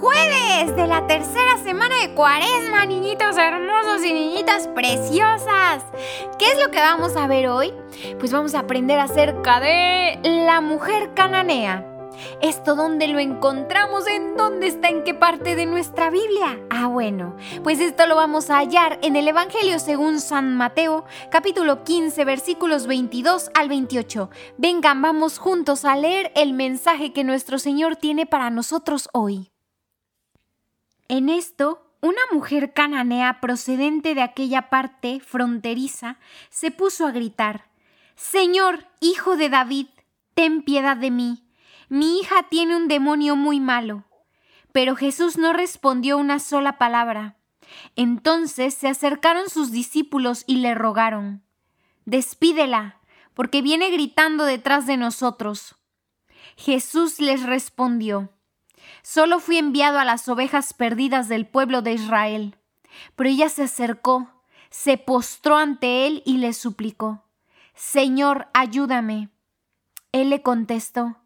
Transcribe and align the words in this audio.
Jueves 0.00 0.76
de 0.76 0.86
la 0.88 1.06
tercera 1.06 1.56
semana 1.62 1.94
de 2.00 2.14
cuaresma, 2.14 2.84
niñitos 2.84 3.36
hermosos 3.38 4.04
y 4.04 4.12
niñitas 4.12 4.66
preciosas. 4.68 5.84
¿Qué 6.38 6.46
es 6.46 6.60
lo 6.60 6.70
que 6.72 6.78
vamos 6.78 7.16
a 7.16 7.28
ver 7.28 7.46
hoy? 7.46 7.72
Pues 8.18 8.32
vamos 8.32 8.54
a 8.54 8.60
aprender 8.60 8.98
acerca 8.98 9.60
de 9.60 10.18
la 10.24 10.60
mujer 10.60 11.14
cananea. 11.14 11.93
¿Esto 12.40 12.74
dónde 12.74 13.08
lo 13.08 13.18
encontramos? 13.18 14.06
¿En 14.06 14.36
dónde 14.36 14.66
está? 14.66 14.88
¿En 14.88 15.04
qué 15.04 15.14
parte 15.14 15.56
de 15.56 15.66
nuestra 15.66 16.10
Biblia? 16.10 16.60
Ah, 16.70 16.86
bueno, 16.86 17.36
pues 17.62 17.80
esto 17.80 18.06
lo 18.06 18.16
vamos 18.16 18.50
a 18.50 18.58
hallar 18.58 18.98
en 19.02 19.16
el 19.16 19.28
Evangelio 19.28 19.78
según 19.78 20.20
San 20.20 20.56
Mateo, 20.56 21.04
capítulo 21.30 21.84
15, 21.84 22.24
versículos 22.24 22.86
22 22.86 23.50
al 23.54 23.68
28. 23.68 24.30
Vengan, 24.58 25.02
vamos 25.02 25.38
juntos 25.38 25.84
a 25.84 25.96
leer 25.96 26.32
el 26.34 26.52
mensaje 26.52 27.12
que 27.12 27.24
nuestro 27.24 27.58
Señor 27.58 27.96
tiene 27.96 28.26
para 28.26 28.50
nosotros 28.50 29.08
hoy. 29.12 29.50
En 31.08 31.28
esto, 31.28 31.84
una 32.00 32.20
mujer 32.32 32.72
cananea 32.72 33.40
procedente 33.40 34.14
de 34.14 34.22
aquella 34.22 34.68
parte 34.68 35.20
fronteriza 35.20 36.18
se 36.50 36.70
puso 36.70 37.06
a 37.06 37.12
gritar, 37.12 37.66
Señor, 38.16 38.86
hijo 39.00 39.36
de 39.36 39.48
David, 39.48 39.86
ten 40.34 40.62
piedad 40.62 40.96
de 40.96 41.10
mí 41.10 41.43
mi 41.94 42.18
hija 42.18 42.42
tiene 42.50 42.74
un 42.74 42.88
demonio 42.88 43.36
muy 43.36 43.60
malo. 43.60 44.02
Pero 44.72 44.96
Jesús 44.96 45.38
no 45.38 45.52
respondió 45.52 46.18
una 46.18 46.40
sola 46.40 46.76
palabra. 46.76 47.36
Entonces 47.94 48.74
se 48.74 48.88
acercaron 48.88 49.48
sus 49.48 49.70
discípulos 49.70 50.42
y 50.48 50.56
le 50.56 50.74
rogaron, 50.74 51.44
Despídela, 52.04 52.98
porque 53.32 53.62
viene 53.62 53.90
gritando 53.90 54.44
detrás 54.44 54.88
de 54.88 54.96
nosotros. 54.96 55.76
Jesús 56.56 57.20
les 57.20 57.44
respondió, 57.44 58.32
Solo 59.04 59.38
fui 59.38 59.58
enviado 59.58 60.00
a 60.00 60.04
las 60.04 60.28
ovejas 60.28 60.74
perdidas 60.74 61.28
del 61.28 61.46
pueblo 61.46 61.80
de 61.80 61.92
Israel. 61.92 62.58
Pero 63.14 63.30
ella 63.30 63.48
se 63.48 63.62
acercó, 63.62 64.42
se 64.68 64.98
postró 64.98 65.58
ante 65.58 66.08
él 66.08 66.24
y 66.26 66.38
le 66.38 66.54
suplicó, 66.54 67.22
Señor, 67.76 68.48
ayúdame. 68.52 69.30
Él 70.10 70.30
le 70.30 70.42
contestó, 70.42 71.23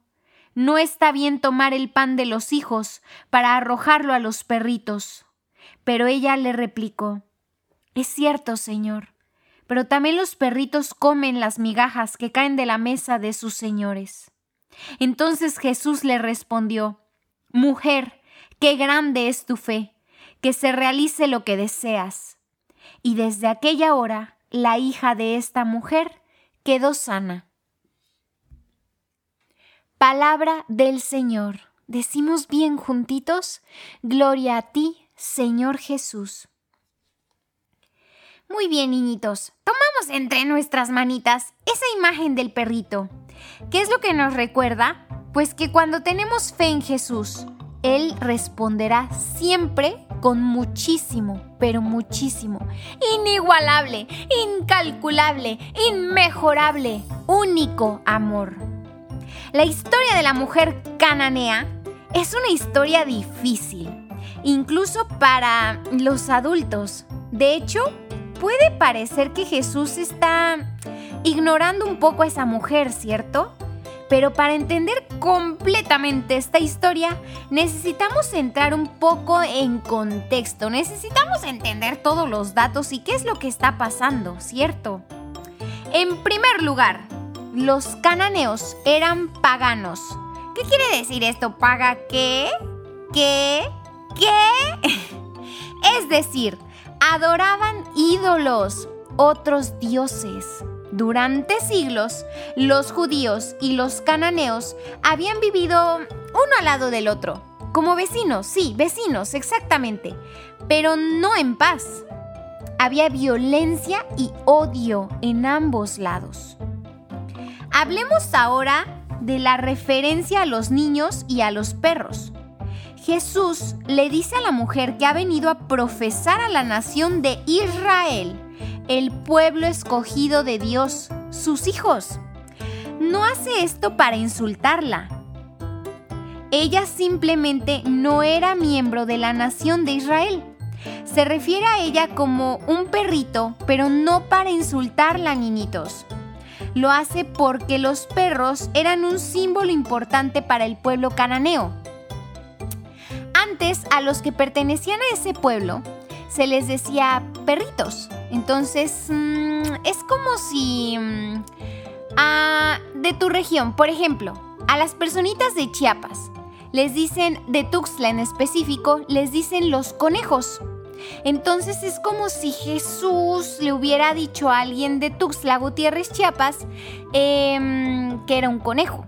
no 0.58 0.76
está 0.76 1.12
bien 1.12 1.38
tomar 1.38 1.72
el 1.72 1.88
pan 1.88 2.16
de 2.16 2.26
los 2.26 2.52
hijos 2.52 3.00
para 3.30 3.56
arrojarlo 3.56 4.12
a 4.12 4.18
los 4.18 4.42
perritos. 4.42 5.24
Pero 5.84 6.08
ella 6.08 6.36
le 6.36 6.52
replicó, 6.52 7.22
Es 7.94 8.08
cierto, 8.08 8.56
Señor, 8.56 9.14
pero 9.68 9.86
también 9.86 10.16
los 10.16 10.34
perritos 10.34 10.94
comen 10.94 11.38
las 11.38 11.60
migajas 11.60 12.16
que 12.16 12.32
caen 12.32 12.56
de 12.56 12.66
la 12.66 12.76
mesa 12.76 13.20
de 13.20 13.34
sus 13.34 13.54
señores. 13.54 14.32
Entonces 14.98 15.58
Jesús 15.58 16.02
le 16.02 16.18
respondió, 16.18 17.04
Mujer, 17.52 18.20
qué 18.58 18.74
grande 18.74 19.28
es 19.28 19.46
tu 19.46 19.56
fe, 19.56 19.94
que 20.40 20.52
se 20.52 20.72
realice 20.72 21.28
lo 21.28 21.44
que 21.44 21.56
deseas. 21.56 22.36
Y 23.00 23.14
desde 23.14 23.46
aquella 23.46 23.94
hora 23.94 24.38
la 24.50 24.76
hija 24.76 25.14
de 25.14 25.36
esta 25.36 25.64
mujer 25.64 26.20
quedó 26.64 26.94
sana. 26.94 27.47
Palabra 29.98 30.64
del 30.68 31.00
Señor. 31.00 31.56
Decimos 31.88 32.46
bien 32.46 32.76
juntitos, 32.76 33.62
Gloria 34.02 34.56
a 34.56 34.62
ti, 34.62 35.08
Señor 35.16 35.76
Jesús. 35.76 36.46
Muy 38.48 38.68
bien, 38.68 38.92
niñitos, 38.92 39.54
tomamos 39.64 40.16
entre 40.16 40.44
nuestras 40.44 40.90
manitas 40.90 41.52
esa 41.66 41.84
imagen 41.96 42.36
del 42.36 42.52
perrito. 42.52 43.08
¿Qué 43.72 43.80
es 43.80 43.90
lo 43.90 43.98
que 43.98 44.14
nos 44.14 44.34
recuerda? 44.34 45.08
Pues 45.34 45.52
que 45.52 45.72
cuando 45.72 46.04
tenemos 46.04 46.52
fe 46.52 46.66
en 46.66 46.80
Jesús, 46.80 47.46
Él 47.82 48.14
responderá 48.20 49.10
siempre 49.10 50.06
con 50.20 50.40
muchísimo, 50.40 51.56
pero 51.58 51.82
muchísimo, 51.82 52.60
inigualable, 53.16 54.06
incalculable, 54.46 55.58
inmejorable, 55.90 57.02
único 57.26 58.00
amor. 58.06 58.77
La 59.52 59.64
historia 59.64 60.14
de 60.16 60.22
la 60.22 60.34
mujer 60.34 60.82
cananea 60.98 61.66
es 62.14 62.34
una 62.34 62.50
historia 62.50 63.04
difícil, 63.04 64.08
incluso 64.42 65.06
para 65.18 65.80
los 65.92 66.28
adultos. 66.30 67.04
De 67.30 67.54
hecho, 67.54 67.80
puede 68.40 68.70
parecer 68.70 69.32
que 69.32 69.44
Jesús 69.44 69.98
está 69.98 70.58
ignorando 71.24 71.86
un 71.86 71.98
poco 71.98 72.22
a 72.22 72.26
esa 72.26 72.44
mujer, 72.44 72.92
¿cierto? 72.92 73.52
Pero 74.08 74.32
para 74.32 74.54
entender 74.54 75.06
completamente 75.18 76.36
esta 76.36 76.58
historia, 76.58 77.18
necesitamos 77.50 78.32
entrar 78.32 78.72
un 78.72 78.88
poco 78.98 79.42
en 79.42 79.78
contexto, 79.80 80.70
necesitamos 80.70 81.42
entender 81.44 81.98
todos 81.98 82.28
los 82.28 82.54
datos 82.54 82.92
y 82.92 83.00
qué 83.00 83.14
es 83.14 83.24
lo 83.24 83.34
que 83.34 83.48
está 83.48 83.76
pasando, 83.76 84.40
¿cierto? 84.40 85.02
En 85.92 86.22
primer 86.22 86.62
lugar, 86.62 87.02
los 87.54 87.96
cananeos 87.96 88.76
eran 88.84 89.28
paganos. 89.28 90.00
¿Qué 90.54 90.62
quiere 90.62 90.98
decir 90.98 91.24
esto? 91.24 91.56
¿Paga 91.56 91.98
qué? 92.08 92.50
¿Qué? 93.12 93.68
¿Qué? 94.16 94.88
es 95.98 96.08
decir, 96.08 96.58
adoraban 97.00 97.84
ídolos, 97.96 98.88
otros 99.16 99.78
dioses. 99.80 100.64
Durante 100.90 101.60
siglos, 101.60 102.24
los 102.56 102.92
judíos 102.92 103.54
y 103.60 103.74
los 103.74 104.00
cananeos 104.00 104.74
habían 105.02 105.38
vivido 105.40 105.96
uno 105.98 106.52
al 106.58 106.64
lado 106.64 106.90
del 106.90 107.08
otro, 107.08 107.42
como 107.72 107.94
vecinos, 107.94 108.46
sí, 108.46 108.74
vecinos, 108.76 109.34
exactamente, 109.34 110.14
pero 110.66 110.96
no 110.96 111.36
en 111.36 111.56
paz. 111.56 112.04
Había 112.78 113.08
violencia 113.08 114.06
y 114.16 114.30
odio 114.44 115.08
en 115.20 115.44
ambos 115.44 115.98
lados. 115.98 116.56
Hablemos 117.80 118.34
ahora 118.34 119.04
de 119.20 119.38
la 119.38 119.56
referencia 119.56 120.42
a 120.42 120.46
los 120.46 120.72
niños 120.72 121.24
y 121.28 121.42
a 121.42 121.52
los 121.52 121.74
perros. 121.74 122.32
Jesús 122.96 123.76
le 123.86 124.10
dice 124.10 124.34
a 124.34 124.40
la 124.40 124.50
mujer 124.50 124.98
que 124.98 125.06
ha 125.06 125.12
venido 125.12 125.48
a 125.48 125.68
profesar 125.68 126.40
a 126.40 126.48
la 126.48 126.64
nación 126.64 127.22
de 127.22 127.38
Israel, 127.46 128.34
el 128.88 129.12
pueblo 129.12 129.68
escogido 129.68 130.42
de 130.42 130.58
Dios, 130.58 131.10
sus 131.30 131.68
hijos. 131.68 132.18
No 132.98 133.22
hace 133.24 133.62
esto 133.62 133.96
para 133.96 134.16
insultarla. 134.16 135.08
Ella 136.50 136.84
simplemente 136.84 137.84
no 137.84 138.24
era 138.24 138.56
miembro 138.56 139.06
de 139.06 139.18
la 139.18 139.32
nación 139.32 139.84
de 139.84 139.92
Israel. 139.92 140.42
Se 141.04 141.24
refiere 141.24 141.66
a 141.66 141.78
ella 141.78 142.08
como 142.16 142.56
un 142.66 142.86
perrito, 142.86 143.54
pero 143.68 143.88
no 143.88 144.28
para 144.28 144.50
insultarla, 144.50 145.36
niñitos. 145.36 146.06
Lo 146.78 146.92
hace 146.92 147.24
porque 147.24 147.80
los 147.80 148.06
perros 148.06 148.70
eran 148.72 149.04
un 149.04 149.18
símbolo 149.18 149.72
importante 149.72 150.42
para 150.42 150.64
el 150.64 150.76
pueblo 150.76 151.10
cananeo. 151.10 151.72
Antes, 153.34 153.82
a 153.90 154.00
los 154.00 154.22
que 154.22 154.30
pertenecían 154.30 155.00
a 155.00 155.14
ese 155.16 155.34
pueblo, 155.34 155.82
se 156.28 156.46
les 156.46 156.68
decía 156.68 157.24
perritos. 157.44 158.08
Entonces, 158.30 159.06
mm, 159.08 159.62
es 159.84 159.96
como 160.08 160.38
si... 160.38 160.96
Mm, 160.96 161.42
de 162.94 163.12
tu 163.12 163.28
región, 163.28 163.74
por 163.74 163.88
ejemplo, 163.88 164.34
a 164.68 164.76
las 164.76 164.94
personitas 164.94 165.56
de 165.56 165.72
Chiapas, 165.72 166.30
les 166.70 166.94
dicen, 166.94 167.40
de 167.48 167.64
Tuxtla 167.64 168.08
en 168.08 168.20
específico, 168.20 169.00
les 169.08 169.32
dicen 169.32 169.72
los 169.72 169.92
conejos. 169.94 170.60
Entonces 171.24 171.82
es 171.82 172.00
como 172.00 172.28
si 172.28 172.52
Jesús 172.52 173.58
le 173.60 173.72
hubiera 173.72 174.14
dicho 174.14 174.50
a 174.50 174.60
alguien 174.60 175.00
de 175.00 175.10
Tuxtla 175.10 175.58
Gutiérrez, 175.58 176.10
Chiapas, 176.10 176.58
em, 177.12 178.24
que 178.26 178.38
era 178.38 178.48
un 178.48 178.58
conejo. 178.58 179.06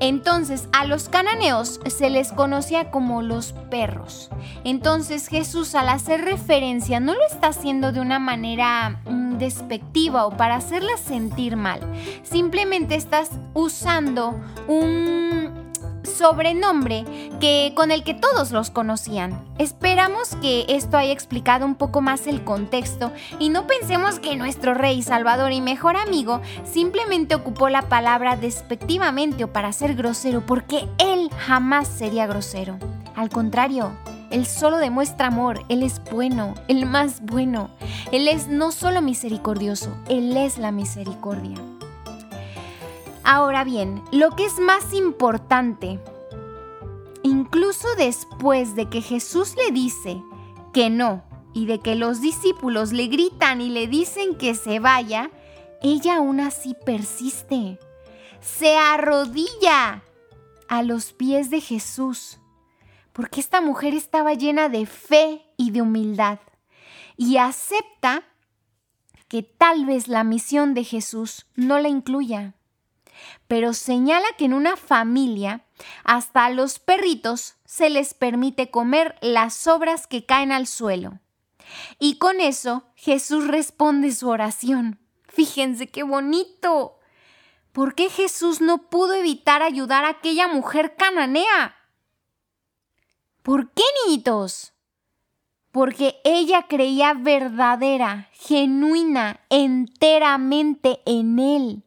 Entonces 0.00 0.68
a 0.72 0.84
los 0.86 1.08
cananeos 1.08 1.80
se 1.86 2.10
les 2.10 2.32
conocía 2.32 2.90
como 2.90 3.22
los 3.22 3.52
perros. 3.70 4.28
Entonces 4.64 5.28
Jesús 5.28 5.74
al 5.74 5.88
hacer 5.88 6.22
referencia 6.24 7.00
no 7.00 7.14
lo 7.14 7.24
está 7.26 7.48
haciendo 7.48 7.92
de 7.92 8.00
una 8.00 8.18
manera 8.18 9.00
mm, 9.06 9.38
despectiva 9.38 10.26
o 10.26 10.36
para 10.36 10.56
hacerla 10.56 10.96
sentir 10.96 11.56
mal. 11.56 11.80
Simplemente 12.22 12.96
estás 12.96 13.30
usando 13.54 14.40
un 14.66 15.43
sobrenombre 16.24 17.04
que, 17.38 17.72
con 17.76 17.90
el 17.90 18.02
que 18.02 18.14
todos 18.14 18.50
los 18.50 18.70
conocían. 18.70 19.44
Esperamos 19.58 20.34
que 20.36 20.64
esto 20.70 20.96
haya 20.96 21.12
explicado 21.12 21.66
un 21.66 21.74
poco 21.74 22.00
más 22.00 22.26
el 22.26 22.44
contexto 22.44 23.12
y 23.38 23.50
no 23.50 23.66
pensemos 23.66 24.20
que 24.20 24.34
nuestro 24.34 24.72
rey, 24.72 25.02
salvador 25.02 25.52
y 25.52 25.60
mejor 25.60 25.98
amigo 25.98 26.40
simplemente 26.64 27.34
ocupó 27.34 27.68
la 27.68 27.90
palabra 27.90 28.36
despectivamente 28.36 29.44
o 29.44 29.52
para 29.52 29.70
ser 29.74 29.96
grosero, 29.96 30.40
porque 30.46 30.88
él 30.96 31.28
jamás 31.36 31.88
sería 31.88 32.26
grosero. 32.26 32.78
Al 33.14 33.28
contrario, 33.28 33.92
él 34.30 34.46
solo 34.46 34.78
demuestra 34.78 35.26
amor, 35.26 35.62
Él 35.68 35.82
es 35.82 36.00
bueno, 36.10 36.54
el 36.68 36.86
más 36.86 37.20
bueno. 37.20 37.68
Él 38.12 38.28
es 38.28 38.48
no 38.48 38.72
solo 38.72 39.02
misericordioso, 39.02 39.94
Él 40.08 40.34
es 40.38 40.56
la 40.56 40.72
misericordia. 40.72 41.58
Ahora 43.26 43.62
bien, 43.64 44.02
lo 44.10 44.30
que 44.36 44.44
es 44.44 44.58
más 44.58 44.92
importante 44.92 45.98
incluso 47.44 47.94
después 47.96 48.74
de 48.74 48.88
que 48.88 49.02
Jesús 49.02 49.54
le 49.56 49.70
dice 49.70 50.22
que 50.72 50.88
no 50.88 51.24
y 51.52 51.66
de 51.66 51.78
que 51.78 51.94
los 51.94 52.22
discípulos 52.22 52.92
le 52.92 53.06
gritan 53.08 53.60
y 53.60 53.68
le 53.68 53.86
dicen 53.86 54.36
que 54.36 54.54
se 54.54 54.80
vaya, 54.80 55.30
ella 55.82 56.16
aún 56.16 56.40
así 56.40 56.74
persiste. 56.86 57.78
Se 58.40 58.76
arrodilla 58.78 60.02
a 60.68 60.82
los 60.82 61.12
pies 61.12 61.50
de 61.50 61.60
Jesús, 61.60 62.38
porque 63.12 63.40
esta 63.40 63.60
mujer 63.60 63.92
estaba 63.92 64.32
llena 64.32 64.70
de 64.70 64.86
fe 64.86 65.44
y 65.58 65.70
de 65.70 65.82
humildad 65.82 66.38
y 67.18 67.36
acepta 67.36 68.24
que 69.28 69.42
tal 69.42 69.84
vez 69.84 70.08
la 70.08 70.24
misión 70.24 70.72
de 70.72 70.82
Jesús 70.84 71.46
no 71.56 71.78
la 71.78 71.88
incluya, 71.88 72.54
pero 73.48 73.74
señala 73.74 74.26
que 74.38 74.46
en 74.46 74.54
una 74.54 74.76
familia 74.76 75.63
hasta 76.04 76.44
a 76.44 76.50
los 76.50 76.78
perritos 76.78 77.56
se 77.64 77.90
les 77.90 78.14
permite 78.14 78.70
comer 78.70 79.16
las 79.20 79.54
sobras 79.54 80.06
que 80.06 80.24
caen 80.24 80.52
al 80.52 80.66
suelo. 80.66 81.20
Y 81.98 82.18
con 82.18 82.40
eso 82.40 82.84
Jesús 82.94 83.46
responde 83.46 84.12
su 84.12 84.28
oración. 84.28 84.98
Fíjense 85.28 85.88
qué 85.88 86.02
bonito. 86.02 86.98
¿Por 87.72 87.94
qué 87.94 88.08
Jesús 88.08 88.60
no 88.60 88.88
pudo 88.88 89.14
evitar 89.14 89.62
ayudar 89.62 90.04
a 90.04 90.10
aquella 90.10 90.46
mujer 90.46 90.94
cananea? 90.96 91.76
¿Por 93.42 93.72
qué, 93.72 93.82
niñitos? 94.06 94.72
Porque 95.72 96.20
ella 96.24 96.66
creía 96.68 97.14
verdadera, 97.14 98.30
genuina, 98.32 99.40
enteramente 99.50 101.02
en 101.04 101.38
Él. 101.38 101.83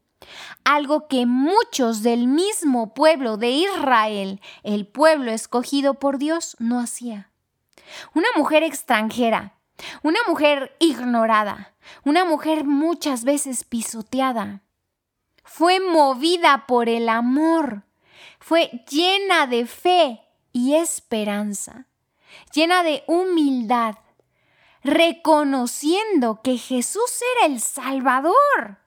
Algo 0.68 1.08
que 1.08 1.26
muchos 1.26 2.04
del 2.04 2.28
mismo 2.28 2.94
pueblo 2.94 3.38
de 3.38 3.52
Israel, 3.52 4.42
el 4.64 4.86
pueblo 4.86 5.32
escogido 5.32 5.94
por 5.94 6.18
Dios, 6.18 6.58
no 6.60 6.82
hacía. 6.82 7.32
Una 8.14 8.28
mujer 8.36 8.64
extranjera, 8.64 9.58
una 10.04 10.20
mujer 10.28 10.76
ignorada, 10.80 11.74
una 12.04 12.26
mujer 12.26 12.66
muchas 12.66 13.24
veces 13.24 13.64
pisoteada. 13.64 14.62
Fue 15.46 15.80
movida 15.80 16.66
por 16.68 16.90
el 16.90 17.08
amor, 17.08 17.84
fue 18.38 18.84
llena 18.90 19.48
de 19.48 19.68
fe 19.68 20.20
y 20.52 20.76
esperanza, 20.76 21.88
llena 22.54 22.84
de 22.84 23.06
humildad, 23.08 23.96
reconociendo 24.84 26.42
que 26.44 26.58
Jesús 26.58 27.22
era 27.38 27.54
el 27.54 27.62
Salvador, 27.62 28.80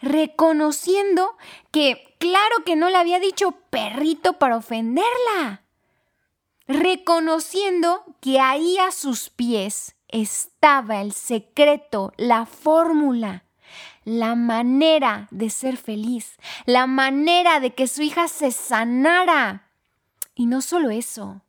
reconociendo 0.00 1.36
que 1.70 2.14
claro 2.18 2.64
que 2.64 2.76
no 2.76 2.88
le 2.90 2.96
había 2.96 3.20
dicho 3.20 3.52
perrito 3.70 4.34
para 4.34 4.56
ofenderla, 4.56 5.62
reconociendo 6.66 8.04
que 8.20 8.40
ahí 8.40 8.78
a 8.78 8.92
sus 8.92 9.30
pies 9.30 9.96
estaba 10.08 11.00
el 11.00 11.12
secreto, 11.12 12.12
la 12.16 12.46
fórmula, 12.46 13.44
la 14.04 14.34
manera 14.34 15.28
de 15.30 15.50
ser 15.50 15.76
feliz, 15.76 16.36
la 16.64 16.86
manera 16.86 17.60
de 17.60 17.74
que 17.74 17.86
su 17.86 18.02
hija 18.02 18.28
se 18.28 18.50
sanara. 18.52 19.70
Y 20.34 20.46
no 20.46 20.62
solo 20.62 20.90
eso, 20.90 21.42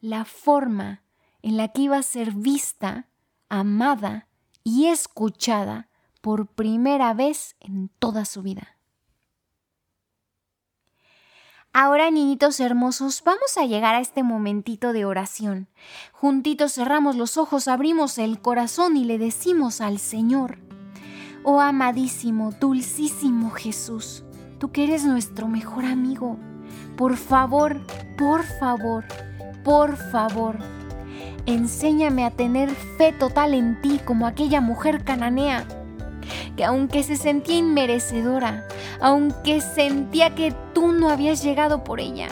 la 0.00 0.24
forma 0.24 1.02
en 1.42 1.56
la 1.56 1.68
que 1.68 1.82
iba 1.82 1.96
a 1.96 2.02
ser 2.02 2.32
vista, 2.32 3.06
amada 3.48 4.28
y 4.64 4.86
escuchada 4.86 5.88
por 6.24 6.46
primera 6.46 7.12
vez 7.12 7.54
en 7.60 7.90
toda 7.98 8.24
su 8.24 8.40
vida. 8.40 8.78
Ahora, 11.74 12.10
niñitos 12.10 12.60
hermosos, 12.60 13.22
vamos 13.26 13.58
a 13.58 13.66
llegar 13.66 13.94
a 13.94 14.00
este 14.00 14.22
momentito 14.22 14.94
de 14.94 15.04
oración. 15.04 15.68
Juntitos 16.12 16.72
cerramos 16.72 17.16
los 17.16 17.36
ojos, 17.36 17.68
abrimos 17.68 18.16
el 18.16 18.40
corazón 18.40 18.96
y 18.96 19.04
le 19.04 19.18
decimos 19.18 19.82
al 19.82 19.98
Señor, 19.98 20.56
oh 21.42 21.60
amadísimo, 21.60 22.52
dulcísimo 22.58 23.50
Jesús, 23.50 24.24
tú 24.58 24.72
que 24.72 24.84
eres 24.84 25.04
nuestro 25.04 25.46
mejor 25.46 25.84
amigo, 25.84 26.38
por 26.96 27.18
favor, 27.18 27.82
por 28.16 28.44
favor, 28.44 29.04
por 29.62 29.98
favor, 30.10 30.56
enséñame 31.44 32.24
a 32.24 32.30
tener 32.30 32.70
fe 32.70 33.12
total 33.12 33.52
en 33.52 33.82
ti 33.82 34.00
como 34.06 34.26
aquella 34.26 34.62
mujer 34.62 35.04
cananea 35.04 35.66
que 36.56 36.64
aunque 36.64 37.02
se 37.02 37.16
sentía 37.16 37.56
inmerecedora, 37.56 38.66
aunque 39.00 39.60
sentía 39.60 40.34
que 40.34 40.54
tú 40.72 40.92
no 40.92 41.10
habías 41.10 41.42
llegado 41.42 41.84
por 41.84 42.00
ella, 42.00 42.28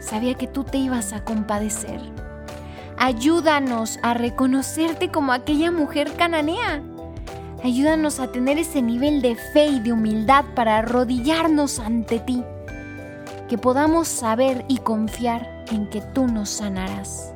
sabía 0.00 0.34
que 0.34 0.46
tú 0.46 0.64
te 0.64 0.78
ibas 0.78 1.12
a 1.12 1.24
compadecer. 1.24 2.00
Ayúdanos 2.96 3.98
a 4.02 4.14
reconocerte 4.14 5.10
como 5.10 5.32
aquella 5.32 5.70
mujer 5.70 6.12
cananea. 6.16 6.82
Ayúdanos 7.64 8.20
a 8.20 8.30
tener 8.30 8.58
ese 8.58 8.82
nivel 8.82 9.22
de 9.22 9.36
fe 9.36 9.66
y 9.66 9.80
de 9.80 9.92
humildad 9.92 10.44
para 10.54 10.78
arrodillarnos 10.78 11.78
ante 11.78 12.18
ti. 12.20 12.42
Que 13.48 13.58
podamos 13.58 14.08
saber 14.08 14.64
y 14.68 14.78
confiar 14.78 15.64
en 15.70 15.88
que 15.90 16.00
tú 16.00 16.26
nos 16.26 16.50
sanarás. 16.50 17.32